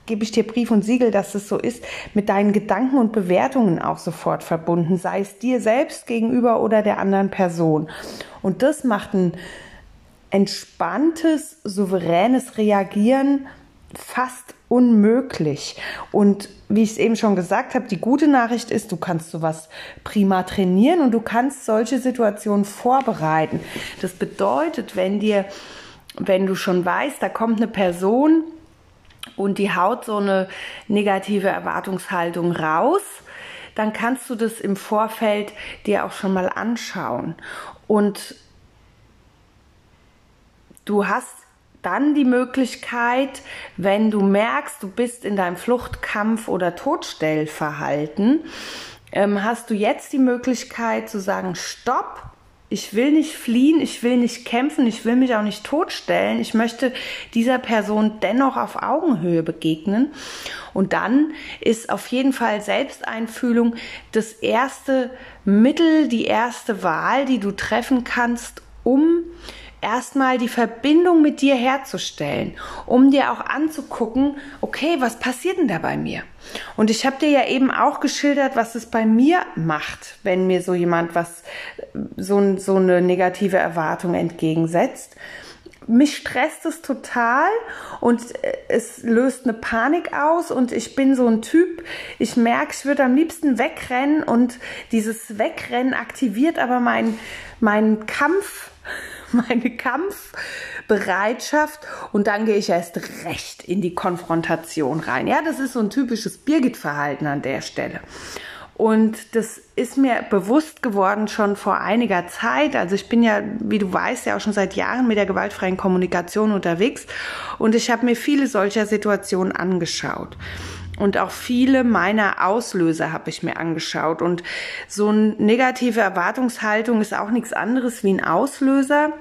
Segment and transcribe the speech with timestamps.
[0.07, 3.81] gebe ich dir Brief und Siegel, dass es so ist, mit deinen Gedanken und Bewertungen
[3.81, 7.89] auch sofort verbunden, sei es dir selbst gegenüber oder der anderen Person.
[8.41, 9.33] Und das macht ein
[10.31, 13.47] entspanntes, souveränes Reagieren
[13.95, 15.76] fast unmöglich.
[16.12, 19.69] Und wie ich es eben schon gesagt habe, die gute Nachricht ist, du kannst sowas
[20.02, 23.61] prima trainieren und du kannst solche Situationen vorbereiten.
[24.00, 25.45] Das bedeutet, wenn dir,
[26.17, 28.45] wenn du schon weißt, da kommt eine Person
[29.37, 30.49] und die haut so eine
[30.88, 33.02] negative Erwartungshaltung raus,
[33.75, 35.52] dann kannst du das im Vorfeld
[35.85, 37.35] dir auch schon mal anschauen.
[37.87, 38.37] Und
[40.87, 41.42] du hast
[41.83, 43.43] dann die Möglichkeit,
[43.77, 48.41] wenn du merkst, du bist in deinem Fluchtkampf oder Todstellverhalten,
[49.12, 52.33] ähm, hast du jetzt die Möglichkeit zu sagen, stopp,
[52.73, 56.41] ich will nicht fliehen, ich will nicht kämpfen, ich will mich auch nicht totstellen.
[56.41, 56.95] Ich möchte
[57.35, 60.11] dieser Person dennoch auf Augenhöhe begegnen.
[60.73, 63.75] Und dann ist auf jeden Fall Selbsteinfühlung
[64.12, 65.11] das erste
[65.45, 69.25] Mittel, die erste Wahl, die du treffen kannst, um
[69.83, 72.55] erstmal die Verbindung mit dir herzustellen,
[72.87, 76.23] um dir auch anzugucken, okay, was passiert denn da bei mir?
[76.77, 80.62] Und ich habe dir ja eben auch geschildert, was es bei mir macht, wenn mir
[80.62, 81.43] so jemand was,
[82.17, 85.17] so, so eine negative Erwartung entgegensetzt.
[85.89, 87.49] Mich stresst es total
[88.01, 88.23] und
[88.69, 91.83] es löst eine Panik aus und ich bin so ein Typ,
[92.21, 94.61] ich merke, ich würde am liebsten wegrennen und
[94.93, 97.19] dieses Wegrennen aktiviert aber mein,
[97.59, 98.71] mein Kampf,
[99.49, 101.81] meine Kampfbereitschaft
[102.12, 105.27] und dann gehe ich erst recht in die Konfrontation rein.
[105.27, 108.01] Ja, das ist so ein typisches Birgit-Verhalten an der Stelle.
[108.75, 112.75] Und das ist mir bewusst geworden schon vor einiger Zeit.
[112.75, 115.77] Also ich bin ja, wie du weißt, ja auch schon seit Jahren mit der gewaltfreien
[115.77, 117.07] Kommunikation unterwegs.
[117.59, 120.37] Und ich habe mir viele solcher Situationen angeschaut.
[120.99, 124.21] Und auch viele meiner Auslöser habe ich mir angeschaut.
[124.23, 124.43] Und
[124.89, 129.13] so eine negative Erwartungshaltung ist auch nichts anderes wie ein Auslöser.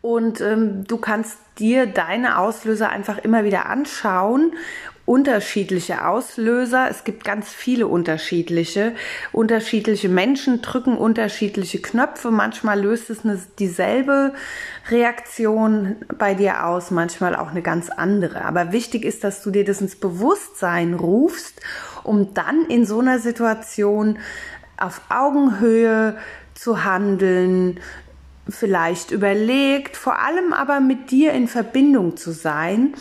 [0.00, 4.52] Und ähm, du kannst dir deine Auslöser einfach immer wieder anschauen
[5.08, 6.88] unterschiedliche Auslöser.
[6.90, 8.94] Es gibt ganz viele unterschiedliche.
[9.32, 12.30] Unterschiedliche Menschen drücken unterschiedliche Knöpfe.
[12.30, 14.34] Manchmal löst es eine, dieselbe
[14.90, 18.44] Reaktion bei dir aus, manchmal auch eine ganz andere.
[18.44, 21.62] Aber wichtig ist, dass du dir das ins Bewusstsein rufst,
[22.04, 24.18] um dann in so einer Situation
[24.76, 26.18] auf Augenhöhe
[26.52, 27.80] zu handeln,
[28.46, 32.92] vielleicht überlegt, vor allem aber mit dir in Verbindung zu sein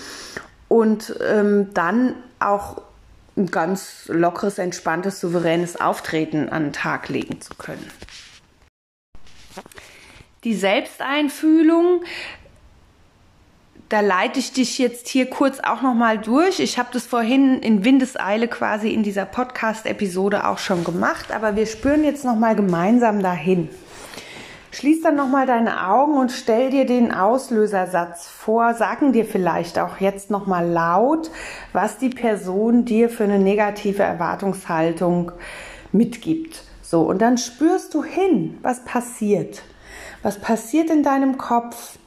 [0.67, 2.81] und ähm, dann auch
[3.35, 7.85] ein ganz lockeres, entspanntes, souveränes Auftreten an den Tag legen zu können.
[10.43, 12.03] Die Selbsteinfühlung,
[13.89, 16.59] da leite ich dich jetzt hier kurz auch noch mal durch.
[16.59, 21.65] Ich habe das vorhin in Windeseile quasi in dieser Podcast-Episode auch schon gemacht, aber wir
[21.65, 23.69] spüren jetzt noch mal gemeinsam dahin.
[24.71, 28.73] Schließ dann nochmal deine Augen und stell dir den Auslösersatz vor.
[28.73, 31.31] Sagen dir vielleicht auch jetzt nochmal laut,
[31.73, 35.31] was die Person dir für eine negative Erwartungshaltung
[35.91, 36.63] mitgibt.
[36.81, 39.63] So, und dann spürst du hin, was passiert.
[40.21, 41.97] Was passiert in deinem Kopf?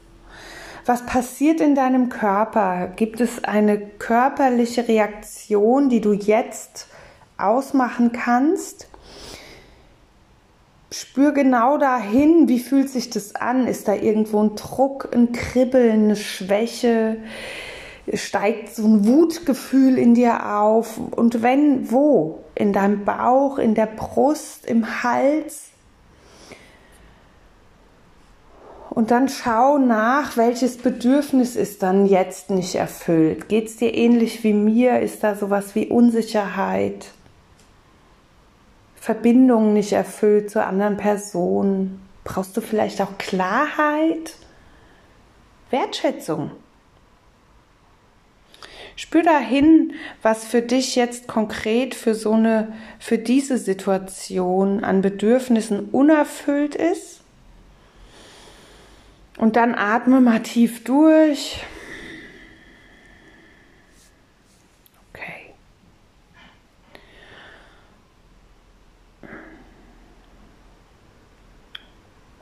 [0.86, 2.88] Was passiert in deinem Körper?
[2.96, 6.88] Gibt es eine körperliche Reaktion, die du jetzt
[7.38, 8.89] ausmachen kannst?
[10.92, 13.68] Spür genau dahin, wie fühlt sich das an?
[13.68, 17.18] Ist da irgendwo ein Druck, ein Kribbeln, eine Schwäche?
[18.12, 20.98] Steigt so ein Wutgefühl in dir auf?
[20.98, 22.40] Und wenn, wo?
[22.56, 25.68] In deinem Bauch, in der Brust, im Hals?
[28.90, 33.48] Und dann schau nach, welches Bedürfnis ist dann jetzt nicht erfüllt.
[33.48, 34.98] Geht es dir ähnlich wie mir?
[34.98, 37.12] Ist da sowas wie Unsicherheit?
[39.00, 42.00] Verbindung nicht erfüllt zur anderen Person?
[42.22, 44.34] Brauchst du vielleicht auch Klarheit?
[45.70, 46.50] Wertschätzung.
[48.96, 55.88] Spür dahin, was für dich jetzt konkret für so eine, für diese Situation an Bedürfnissen
[55.88, 57.22] unerfüllt ist.
[59.38, 61.64] Und dann atme mal tief durch.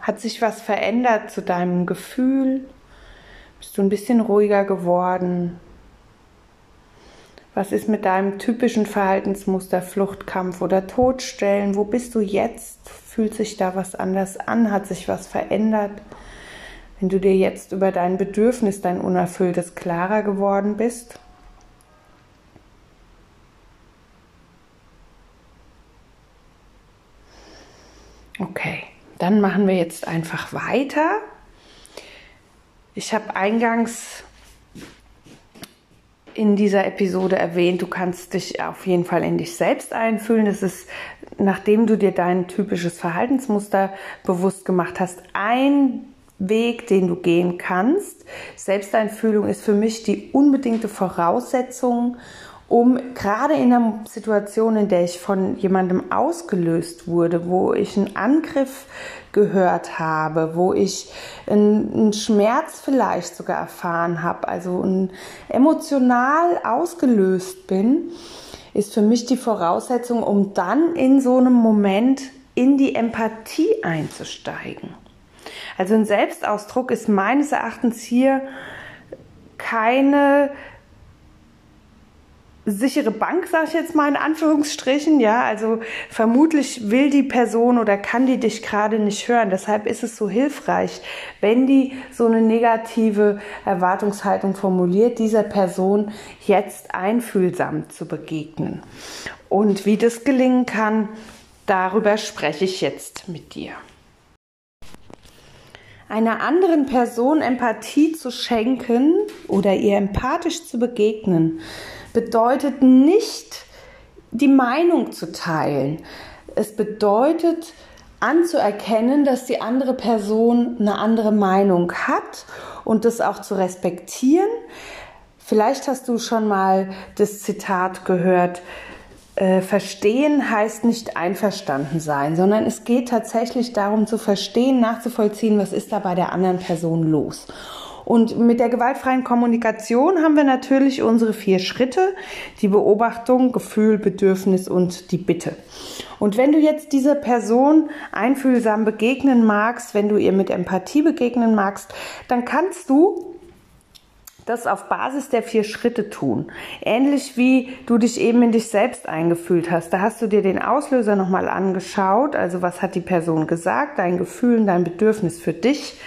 [0.09, 2.65] Hat sich was verändert zu deinem Gefühl?
[3.59, 5.61] Bist du ein bisschen ruhiger geworden?
[7.53, 11.75] Was ist mit deinem typischen Verhaltensmuster Fluchtkampf oder Todstellen?
[11.75, 12.89] Wo bist du jetzt?
[12.89, 14.71] Fühlt sich da was anders an?
[14.73, 16.01] Hat sich was verändert?
[17.01, 21.19] Wenn du dir jetzt über dein Bedürfnis, dein Unerfülltes klarer geworden bist?
[28.41, 28.68] Okay.
[29.19, 31.21] Dann machen wir jetzt einfach weiter.
[32.95, 34.25] Ich habe eingangs
[36.35, 40.47] in dieser Episode erwähnt, du kannst dich auf jeden Fall in dich selbst einfühlen.
[40.47, 40.89] Das ist,
[41.37, 43.93] nachdem du dir dein typisches Verhaltensmuster
[44.25, 46.05] bewusst gemacht hast, ein
[46.39, 48.25] Weg, den du gehen kannst.
[48.55, 52.19] Selbsteinfühlung ist für mich die unbedingte Voraussetzung,
[52.69, 58.15] um gerade in einer Situation, in der ich von jemandem ausgelöst wurde, wo ich einen
[58.15, 58.85] Angriff
[59.33, 61.11] gehört habe, wo ich
[61.47, 65.09] einen, Schmerz vielleicht sogar erfahren habe, also
[65.49, 68.11] emotional ausgelöst bin,
[68.75, 72.21] ist für mich die Voraussetzung, um dann in so einem Moment
[72.55, 74.91] in die Empathie einzusteigen.
[75.79, 78.43] Also ein Selbstausdruck ist meines Erachtens hier
[79.57, 80.51] keine
[82.71, 85.21] sichere Bank, sage ich jetzt mal in Anführungsstrichen.
[85.21, 89.51] Ja, also vermutlich will die Person oder kann die dich gerade nicht hören.
[89.51, 91.01] Deshalb ist es so hilfreich,
[91.41, 96.13] wenn die so eine negative Erwartungshaltung formuliert, dieser Person
[96.47, 98.83] jetzt einfühlsam zu begegnen.
[99.49, 101.09] Und wie das gelingen kann,
[101.67, 103.73] darüber spreche ich jetzt mit dir.
[106.11, 109.13] Einer anderen Person Empathie zu schenken
[109.47, 111.61] oder ihr empathisch zu begegnen,
[112.13, 113.65] bedeutet nicht,
[114.31, 116.03] die Meinung zu teilen.
[116.55, 117.73] Es bedeutet
[118.21, 122.47] anzuerkennen, dass die andere Person eine andere Meinung hat
[122.85, 124.49] und das auch zu respektieren.
[125.39, 128.61] Vielleicht hast du schon mal das Zitat gehört,
[129.37, 135.73] äh, verstehen heißt nicht einverstanden sein, sondern es geht tatsächlich darum zu verstehen, nachzuvollziehen, was
[135.73, 137.47] ist da bei der anderen Person los.
[138.09, 142.15] Und mit der gewaltfreien Kommunikation haben wir natürlich unsere vier Schritte,
[142.63, 145.55] die Beobachtung, Gefühl, Bedürfnis und die Bitte.
[146.19, 151.55] Und wenn du jetzt dieser Person einfühlsam begegnen magst, wenn du ihr mit Empathie begegnen
[151.55, 151.93] magst,
[152.29, 153.37] dann kannst du
[154.47, 156.51] das auf Basis der vier Schritte tun.
[156.81, 159.93] Ähnlich wie du dich eben in dich selbst eingefühlt hast.
[159.93, 162.37] Da hast du dir den Auslöser nochmal angeschaut.
[162.37, 166.01] Also was hat die Person gesagt, dein Gefühl, dein Bedürfnis für dich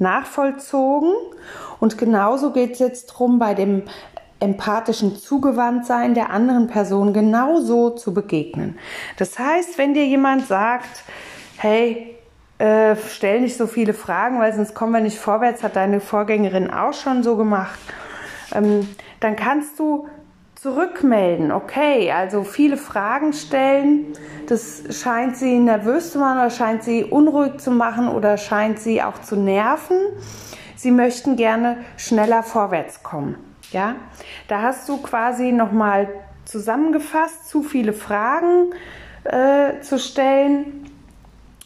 [0.00, 1.12] nachvollzogen.
[1.78, 3.82] Und genauso geht es jetzt darum, bei dem
[4.40, 8.78] empathischen Zugewandtsein der anderen Person genauso zu begegnen.
[9.18, 11.04] Das heißt, wenn dir jemand sagt,
[11.58, 12.16] hey,
[12.58, 16.70] äh, stell nicht so viele Fragen, weil sonst kommen wir nicht vorwärts, hat deine Vorgängerin
[16.70, 17.78] auch schon so gemacht,
[18.54, 18.88] ähm,
[19.20, 20.08] dann kannst du
[20.60, 21.52] zurückmelden.
[21.52, 24.12] Okay, also viele Fragen stellen.
[24.46, 29.02] Das scheint sie nervös zu machen oder scheint sie unruhig zu machen oder scheint sie
[29.02, 29.96] auch zu nerven.
[30.76, 33.36] Sie möchten gerne schneller vorwärts kommen.
[33.72, 33.94] Ja,
[34.48, 36.08] da hast du quasi nochmal
[36.44, 38.74] zusammengefasst, zu viele Fragen
[39.24, 40.89] äh, zu stellen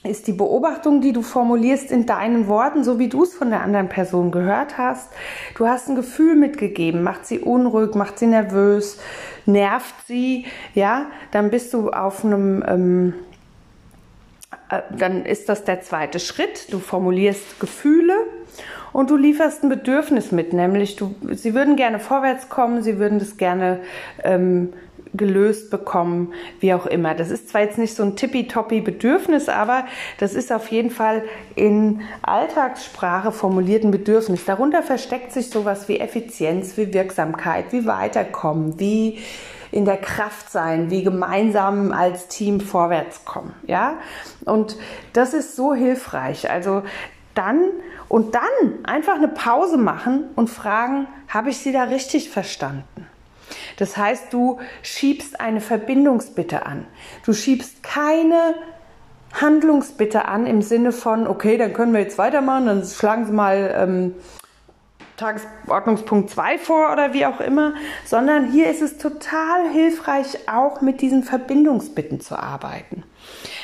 [0.05, 3.62] ist die Beobachtung, die du formulierst in deinen Worten, so wie du es von der
[3.62, 5.11] anderen Person gehört hast.
[5.57, 9.01] Du hast ein Gefühl mitgegeben, macht sie unruhig, macht sie nervös,
[9.47, 13.14] nervt sie, ja, dann bist du auf einem, ähm,
[14.69, 16.73] äh, dann ist das der zweite Schritt.
[16.73, 18.14] Du formulierst Gefühle
[18.93, 23.19] und du lieferst ein Bedürfnis mit, nämlich du, sie würden gerne vorwärts kommen, sie würden
[23.19, 23.81] das gerne
[24.23, 24.75] ähm,
[25.14, 27.14] gelöst bekommen, wie auch immer.
[27.14, 29.87] Das ist zwar jetzt nicht so ein tippitoppi Bedürfnis, aber
[30.18, 31.22] das ist auf jeden Fall
[31.55, 34.44] in Alltagssprache formuliert ein Bedürfnis.
[34.44, 39.18] Darunter versteckt sich sowas wie Effizienz, wie Wirksamkeit, wie Weiterkommen, wie
[39.70, 43.98] in der Kraft sein, wie gemeinsam als Team vorwärts kommen, ja?
[44.44, 44.77] Und
[45.12, 46.48] das ist so hilfreich.
[46.48, 46.83] Also
[47.35, 47.70] dann
[48.09, 52.85] und dann einfach eine Pause machen und fragen, habe ich Sie da richtig verstanden?
[53.76, 56.87] Das heißt, du schiebst eine Verbindungsbitte an.
[57.24, 58.54] Du schiebst keine
[59.32, 63.74] Handlungsbitte an im Sinne von, okay, dann können wir jetzt weitermachen, dann schlagen Sie mal
[63.76, 64.14] ähm,
[65.16, 71.00] Tagesordnungspunkt 2 vor oder wie auch immer, sondern hier ist es total hilfreich, auch mit
[71.00, 73.04] diesen Verbindungsbitten zu arbeiten.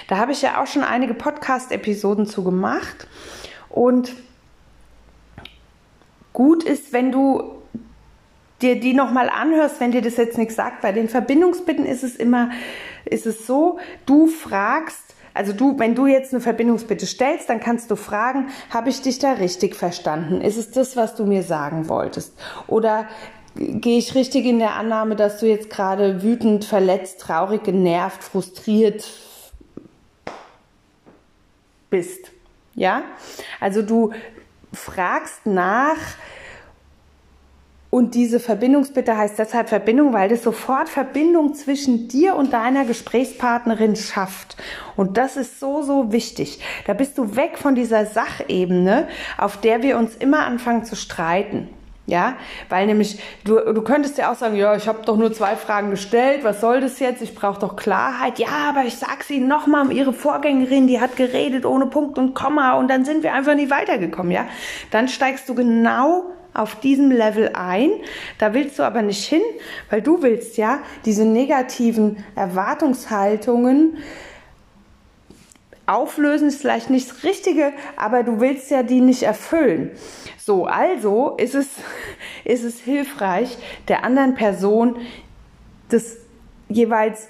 [0.09, 3.09] Da habe ich ja auch schon einige Podcast-Episoden zu gemacht
[3.69, 4.13] und
[6.33, 7.60] gut ist, wenn du
[8.63, 10.81] dir die nochmal anhörst, wenn dir das jetzt nichts sagt.
[10.81, 12.51] Bei den Verbindungsbitten ist es immer,
[13.05, 17.91] ist es so, du fragst, also du, wenn du jetzt eine Verbindungsbitte stellst, dann kannst
[17.91, 20.41] du fragen, habe ich dich da richtig verstanden?
[20.41, 22.35] Ist es das, was du mir sagen wolltest?
[22.67, 23.09] Oder
[23.55, 29.09] gehe ich richtig in der Annahme, dass du jetzt gerade wütend, verletzt, traurig, genervt, frustriert
[31.91, 32.33] bist?
[32.75, 33.03] Ja?
[33.61, 34.13] Also du
[34.73, 35.97] fragst nach,
[37.91, 43.97] und diese Verbindungsbitte heißt deshalb Verbindung, weil das sofort Verbindung zwischen dir und deiner Gesprächspartnerin
[43.97, 44.57] schafft.
[44.97, 46.61] Und das ist so, so wichtig.
[46.87, 51.69] Da bist du weg von dieser Sachebene, auf der wir uns immer anfangen zu streiten.
[52.07, 52.35] Ja,
[52.69, 55.91] weil nämlich du, du könntest ja auch sagen, ja, ich habe doch nur zwei Fragen
[55.91, 57.23] gestellt, was soll das jetzt?
[57.23, 58.41] Ich brauche doch Klarheit.
[58.41, 62.75] Ja, aber ich sag's Ihnen nochmal, Ihre Vorgängerin, die hat geredet ohne Punkt und Komma
[62.79, 64.47] und dann sind wir einfach nicht weitergekommen, ja?
[64.91, 67.91] Dann steigst du genau auf diesem Level ein.
[68.39, 69.43] Da willst du aber nicht hin,
[69.89, 73.99] weil du willst ja diese negativen Erwartungshaltungen
[75.91, 79.91] auflösen ist vielleicht nicht das Richtige, aber du willst ja die nicht erfüllen.
[80.39, 81.69] So, also ist es,
[82.45, 83.59] ist es hilfreich,
[83.89, 84.97] der anderen Person
[85.89, 86.17] das
[86.69, 87.29] jeweils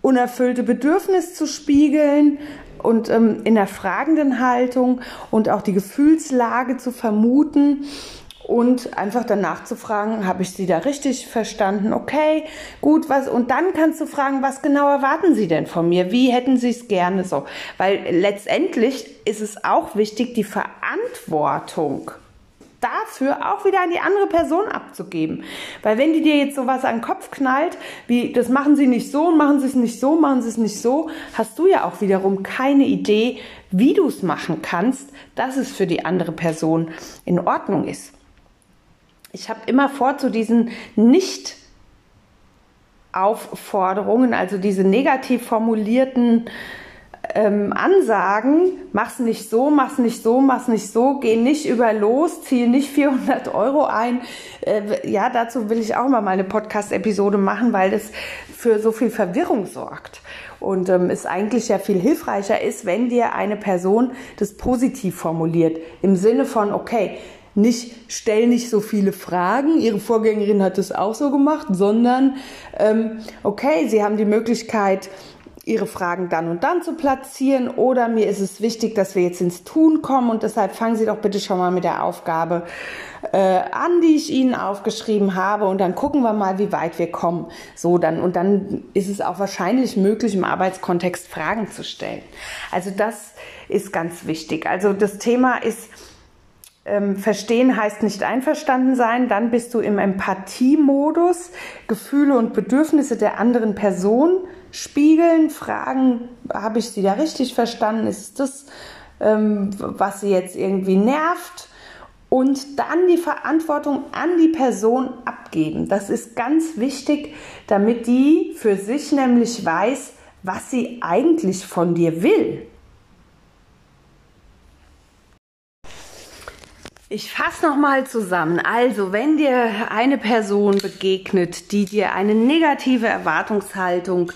[0.00, 2.38] unerfüllte Bedürfnis zu spiegeln
[2.78, 7.84] und ähm, in der fragenden Haltung und auch die Gefühlslage zu vermuten
[8.44, 11.92] und einfach danach zu fragen, habe ich Sie da richtig verstanden?
[11.92, 12.44] Okay,
[12.80, 16.10] gut, was und dann kannst du fragen, was genau erwarten Sie denn von mir?
[16.10, 17.44] Wie hätten Sie es gerne so?
[17.78, 22.10] Weil letztendlich ist es auch wichtig, die Verantwortung
[22.82, 25.44] dafür auch wieder an die andere Person abzugeben.
[25.82, 29.10] Weil wenn die dir jetzt sowas an den Kopf knallt, wie das machen sie nicht
[29.10, 32.00] so, machen sie es nicht so, machen sie es nicht so, hast du ja auch
[32.00, 33.38] wiederum keine Idee,
[33.70, 36.90] wie du es machen kannst, dass es für die andere Person
[37.24, 38.12] in Ordnung ist.
[39.32, 41.56] Ich habe immer vor zu diesen nicht
[43.12, 46.46] Aufforderungen, also diese negativ formulierten
[47.34, 52.42] ähm, Ansagen, mach's nicht so, mach's nicht so, mach's nicht so, geh nicht über los,
[52.42, 54.20] zieh nicht 400 Euro ein.
[54.62, 58.10] Äh, ja, dazu will ich auch mal eine Podcast-Episode machen, weil das
[58.56, 60.20] für so viel Verwirrung sorgt.
[60.58, 65.78] Und ähm, es eigentlich ja viel hilfreicher ist, wenn dir eine Person das positiv formuliert.
[66.02, 67.18] Im Sinne von, okay,
[67.54, 72.36] nicht stell nicht so viele Fragen, ihre Vorgängerin hat es auch so gemacht, sondern
[72.78, 75.10] ähm, okay, sie haben die Möglichkeit,
[75.64, 79.40] ihre Fragen dann und dann zu platzieren oder mir ist es wichtig, dass wir jetzt
[79.40, 82.64] ins Tun kommen und deshalb fangen Sie doch bitte schon mal mit der Aufgabe
[83.32, 87.12] äh, an, die ich Ihnen aufgeschrieben habe und dann gucken wir mal, wie weit wir
[87.12, 87.46] kommen.
[87.76, 92.22] So dann und dann ist es auch wahrscheinlich möglich, im Arbeitskontext Fragen zu stellen.
[92.72, 93.34] Also das
[93.68, 94.66] ist ganz wichtig.
[94.66, 95.88] Also das Thema ist
[96.84, 101.52] ähm, verstehen heißt nicht einverstanden sein, dann bist du im Empathiemodus,
[101.86, 104.40] Gefühle und Bedürfnisse der anderen Person
[104.72, 108.08] spiegeln, fragen, habe ich sie da richtig verstanden?
[108.08, 108.66] Ist das,
[109.20, 111.68] ähm, was sie jetzt irgendwie nervt?
[112.28, 115.86] Und dann die Verantwortung an die Person abgeben.
[115.88, 117.34] Das ist ganz wichtig,
[117.66, 122.66] damit die für sich nämlich weiß, was sie eigentlich von dir will.
[127.14, 128.58] Ich fasse nochmal zusammen.
[128.58, 134.32] Also, wenn dir eine Person begegnet, die dir eine negative Erwartungshaltung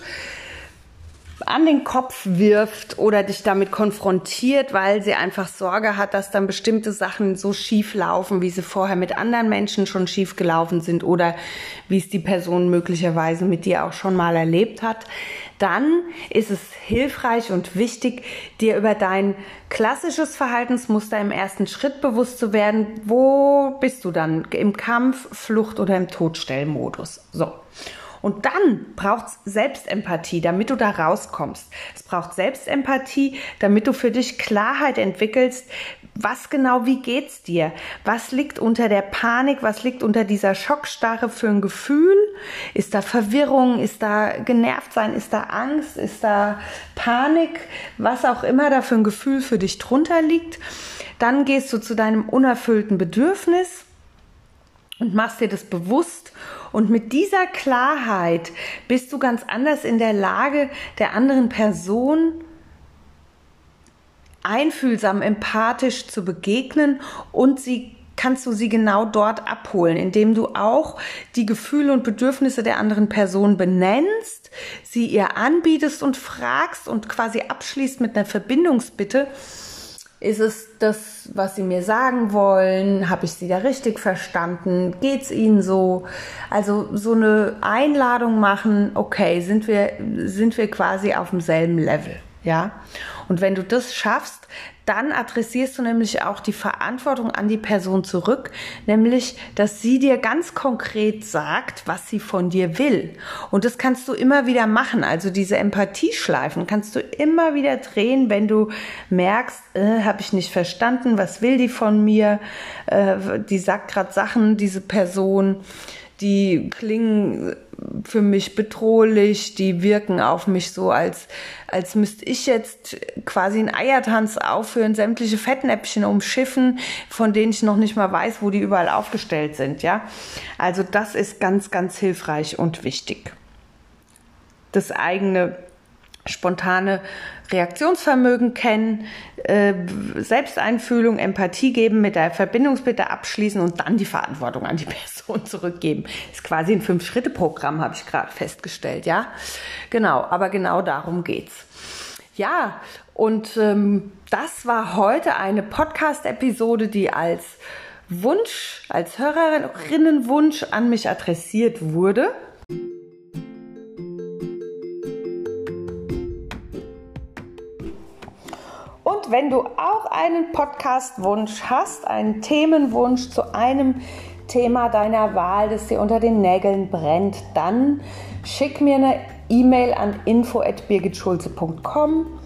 [1.43, 6.45] an den Kopf wirft oder dich damit konfrontiert, weil sie einfach Sorge hat, dass dann
[6.45, 11.03] bestimmte Sachen so schief laufen, wie sie vorher mit anderen Menschen schon schief gelaufen sind
[11.03, 11.35] oder
[11.87, 15.05] wie es die Person möglicherweise mit dir auch schon mal erlebt hat,
[15.59, 18.23] dann ist es hilfreich und wichtig,
[18.61, 19.35] dir über dein
[19.69, 22.87] klassisches Verhaltensmuster im ersten Schritt bewusst zu werden.
[23.03, 24.45] Wo bist du dann?
[24.51, 27.21] Im Kampf, Flucht oder im Todstellmodus?
[27.31, 27.51] So.
[28.21, 31.67] Und dann braucht es Selbstempathie, damit du da rauskommst.
[31.95, 35.65] Es braucht Selbstempathie, damit du für dich Klarheit entwickelst,
[36.19, 37.71] was genau, wie geht's dir?
[38.03, 39.59] Was liegt unter der Panik?
[39.61, 42.15] Was liegt unter dieser Schockstarre für ein Gefühl?
[42.73, 43.79] Ist da Verwirrung?
[43.79, 45.13] Ist da genervt sein?
[45.13, 45.95] Ist da Angst?
[45.95, 46.59] Ist da
[46.95, 47.59] Panik?
[47.99, 50.59] Was auch immer da für ein Gefühl für dich drunter liegt.
[51.19, 53.85] Dann gehst du zu deinem unerfüllten Bedürfnis
[54.99, 56.33] und machst dir das bewusst.
[56.71, 58.51] Und mit dieser Klarheit
[58.87, 62.43] bist du ganz anders in der Lage, der anderen Person
[64.43, 67.01] einfühlsam, empathisch zu begegnen.
[67.31, 70.99] Und sie kannst du sie genau dort abholen, indem du auch
[71.35, 74.49] die Gefühle und Bedürfnisse der anderen Person benennst,
[74.83, 79.27] sie ihr anbietest und fragst und quasi abschließt mit einer Verbindungsbitte
[80.19, 83.09] ist es das, was Sie mir sagen wollen?
[83.09, 84.95] Habe ich Sie da richtig verstanden?
[84.99, 86.05] Geht's Ihnen so?
[86.49, 89.91] Also so eine Einladung machen, okay, sind wir,
[90.25, 92.15] sind wir quasi auf demselben Level,
[92.47, 92.71] ja?
[93.27, 94.47] Und wenn du das schaffst,
[94.85, 98.51] dann adressierst du nämlich auch die Verantwortung an die Person zurück,
[98.85, 103.13] nämlich, dass sie dir ganz konkret sagt, was sie von dir will.
[103.51, 105.03] Und das kannst du immer wieder machen.
[105.03, 108.69] Also diese Empathieschleifen kannst du immer wieder drehen, wenn du
[109.09, 112.39] merkst, äh, habe ich nicht verstanden, was will die von mir?
[112.85, 115.57] Äh, die sagt gerade Sachen, diese Person
[116.21, 117.55] die klingen
[118.03, 121.27] für mich bedrohlich, die wirken auf mich so, als,
[121.67, 127.77] als müsste ich jetzt quasi einen Eiertanz aufführen, sämtliche Fettnäpfchen umschiffen, von denen ich noch
[127.77, 130.01] nicht mal weiß, wo die überall aufgestellt sind, ja.
[130.57, 133.33] Also das ist ganz, ganz hilfreich und wichtig.
[134.71, 135.57] Das eigene
[136.25, 137.01] spontane
[137.51, 139.05] Reaktionsvermögen kennen,
[139.43, 139.73] äh,
[140.15, 144.85] Selbsteinfühlung, Empathie geben, mit der Verbindungsbitte abschließen und dann die Verantwortung an die
[145.25, 146.05] Person zurückgeben.
[146.31, 149.27] Ist quasi ein Fünf-Schritte-Programm, habe ich gerade festgestellt, ja.
[149.89, 151.65] Genau, aber genau darum geht's.
[152.35, 152.81] Ja,
[153.13, 157.43] und ähm, das war heute eine Podcast-Episode, die als
[158.09, 162.33] Wunsch, als Hörerinnenwunsch an mich adressiert wurde.
[169.29, 173.95] Wenn du auch einen Podcast-Wunsch hast, einen Themenwunsch zu einem
[174.47, 177.99] Thema deiner Wahl, das dir unter den Nägeln brennt, dann
[178.45, 179.15] schick mir eine
[179.49, 182.36] E-Mail an info@birgitschulze.com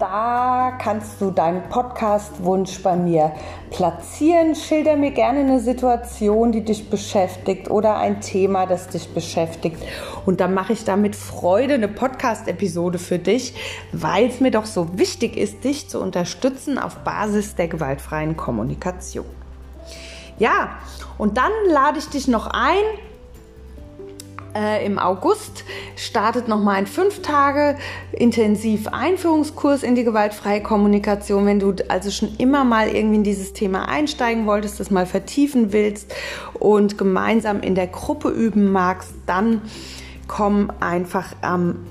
[0.00, 3.32] da kannst du deinen Podcast-Wunsch bei mir
[3.70, 4.54] platzieren.
[4.54, 9.76] Schilder mir gerne eine Situation, die dich beschäftigt oder ein Thema, das dich beschäftigt.
[10.24, 13.54] Und dann mache ich da mit Freude eine Podcast-Episode für dich,
[13.92, 19.26] weil es mir doch so wichtig ist, dich zu unterstützen auf Basis der gewaltfreien Kommunikation.
[20.38, 20.78] Ja,
[21.18, 22.82] und dann lade ich dich noch ein,
[24.54, 25.64] äh, Im August
[25.96, 27.76] startet nochmal ein fünf Tage
[28.12, 31.46] intensiv Einführungskurs in die gewaltfreie Kommunikation.
[31.46, 35.72] Wenn du also schon immer mal irgendwie in dieses Thema einsteigen wolltest, das mal vertiefen
[35.72, 36.14] willst
[36.54, 39.62] und gemeinsam in der Gruppe üben magst, dann
[40.26, 41.86] komm einfach am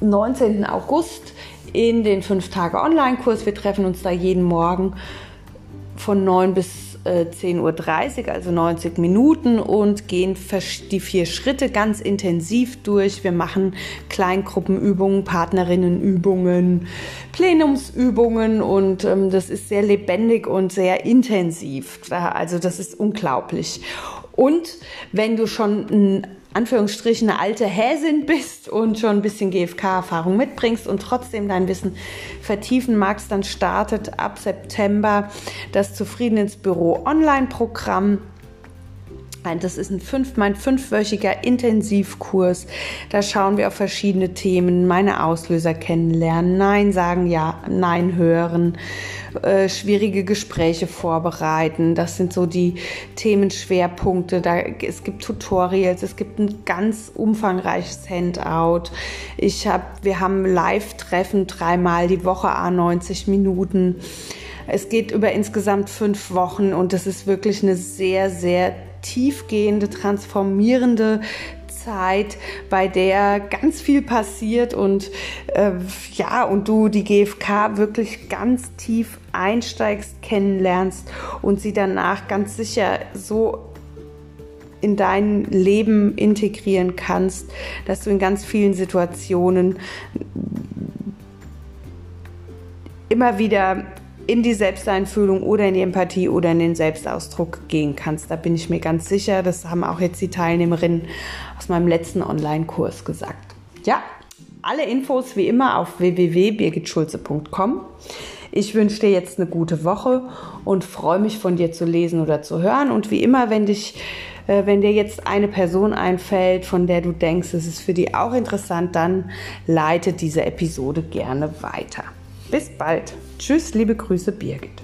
[0.00, 0.64] 19.
[0.64, 1.32] August
[1.72, 3.46] in den fünf Tage Online-Kurs.
[3.46, 4.94] Wir treffen uns da jeden Morgen
[5.96, 10.36] von 9 bis 10.30 Uhr, also 90 Minuten und gehen
[10.90, 13.24] die vier Schritte ganz intensiv durch.
[13.24, 13.74] Wir machen
[14.08, 16.86] Kleingruppenübungen, Partnerinnenübungen,
[17.32, 22.00] Plenumsübungen und ähm, das ist sehr lebendig und sehr intensiv.
[22.10, 23.82] Also das ist unglaublich.
[24.36, 24.68] Und
[25.12, 30.86] wenn du schon ein Anführungsstrichen eine alte Häsin bist und schon ein bisschen GFK-Erfahrung mitbringst
[30.86, 31.96] und trotzdem dein Wissen
[32.40, 35.30] vertiefen magst, dann startet ab September
[35.72, 38.18] das Zufrieden ins Büro Online-Programm.
[39.60, 42.66] Das ist ein fünf, mein fünfwöchiger Intensivkurs.
[43.10, 48.78] Da schauen wir auf verschiedene Themen, meine Auslöser kennenlernen, Nein sagen, ja, Nein hören,
[49.42, 51.94] äh, schwierige Gespräche vorbereiten.
[51.94, 52.76] Das sind so die
[53.16, 54.40] Themenschwerpunkte.
[54.40, 58.92] Da, es gibt Tutorials, es gibt ein ganz umfangreiches Handout.
[59.36, 63.96] Ich hab, wir haben Live-Treffen dreimal die Woche, a 90 Minuten.
[64.66, 68.74] Es geht über insgesamt fünf Wochen und das ist wirklich eine sehr, sehr
[69.04, 71.20] tiefgehende, transformierende
[71.68, 72.38] Zeit,
[72.70, 75.10] bei der ganz viel passiert und
[75.54, 75.72] äh,
[76.14, 81.10] ja, und du die GfK wirklich ganz tief einsteigst, kennenlernst
[81.42, 83.70] und sie danach ganz sicher so
[84.80, 87.50] in dein Leben integrieren kannst,
[87.86, 89.78] dass du in ganz vielen Situationen
[93.08, 93.84] immer wieder
[94.26, 98.30] in die Selbsteinfühlung oder in die Empathie oder in den Selbstausdruck gehen kannst.
[98.30, 99.42] Da bin ich mir ganz sicher.
[99.42, 101.02] Das haben auch jetzt die Teilnehmerinnen
[101.58, 103.54] aus meinem letzten Online-Kurs gesagt.
[103.84, 104.02] Ja,
[104.62, 107.80] alle Infos wie immer auf www.birgitschulze.com.
[108.50, 110.22] Ich wünsche dir jetzt eine gute Woche
[110.64, 112.90] und freue mich von dir zu lesen oder zu hören.
[112.90, 114.00] Und wie immer, wenn dich
[114.46, 118.14] äh, wenn dir jetzt eine Person einfällt, von der du denkst, es ist für die
[118.14, 119.30] auch interessant, dann
[119.66, 122.04] leite diese Episode gerne weiter.
[122.50, 123.14] Bis bald.
[123.38, 124.83] Tschüss, liebe Grüße, Birgit.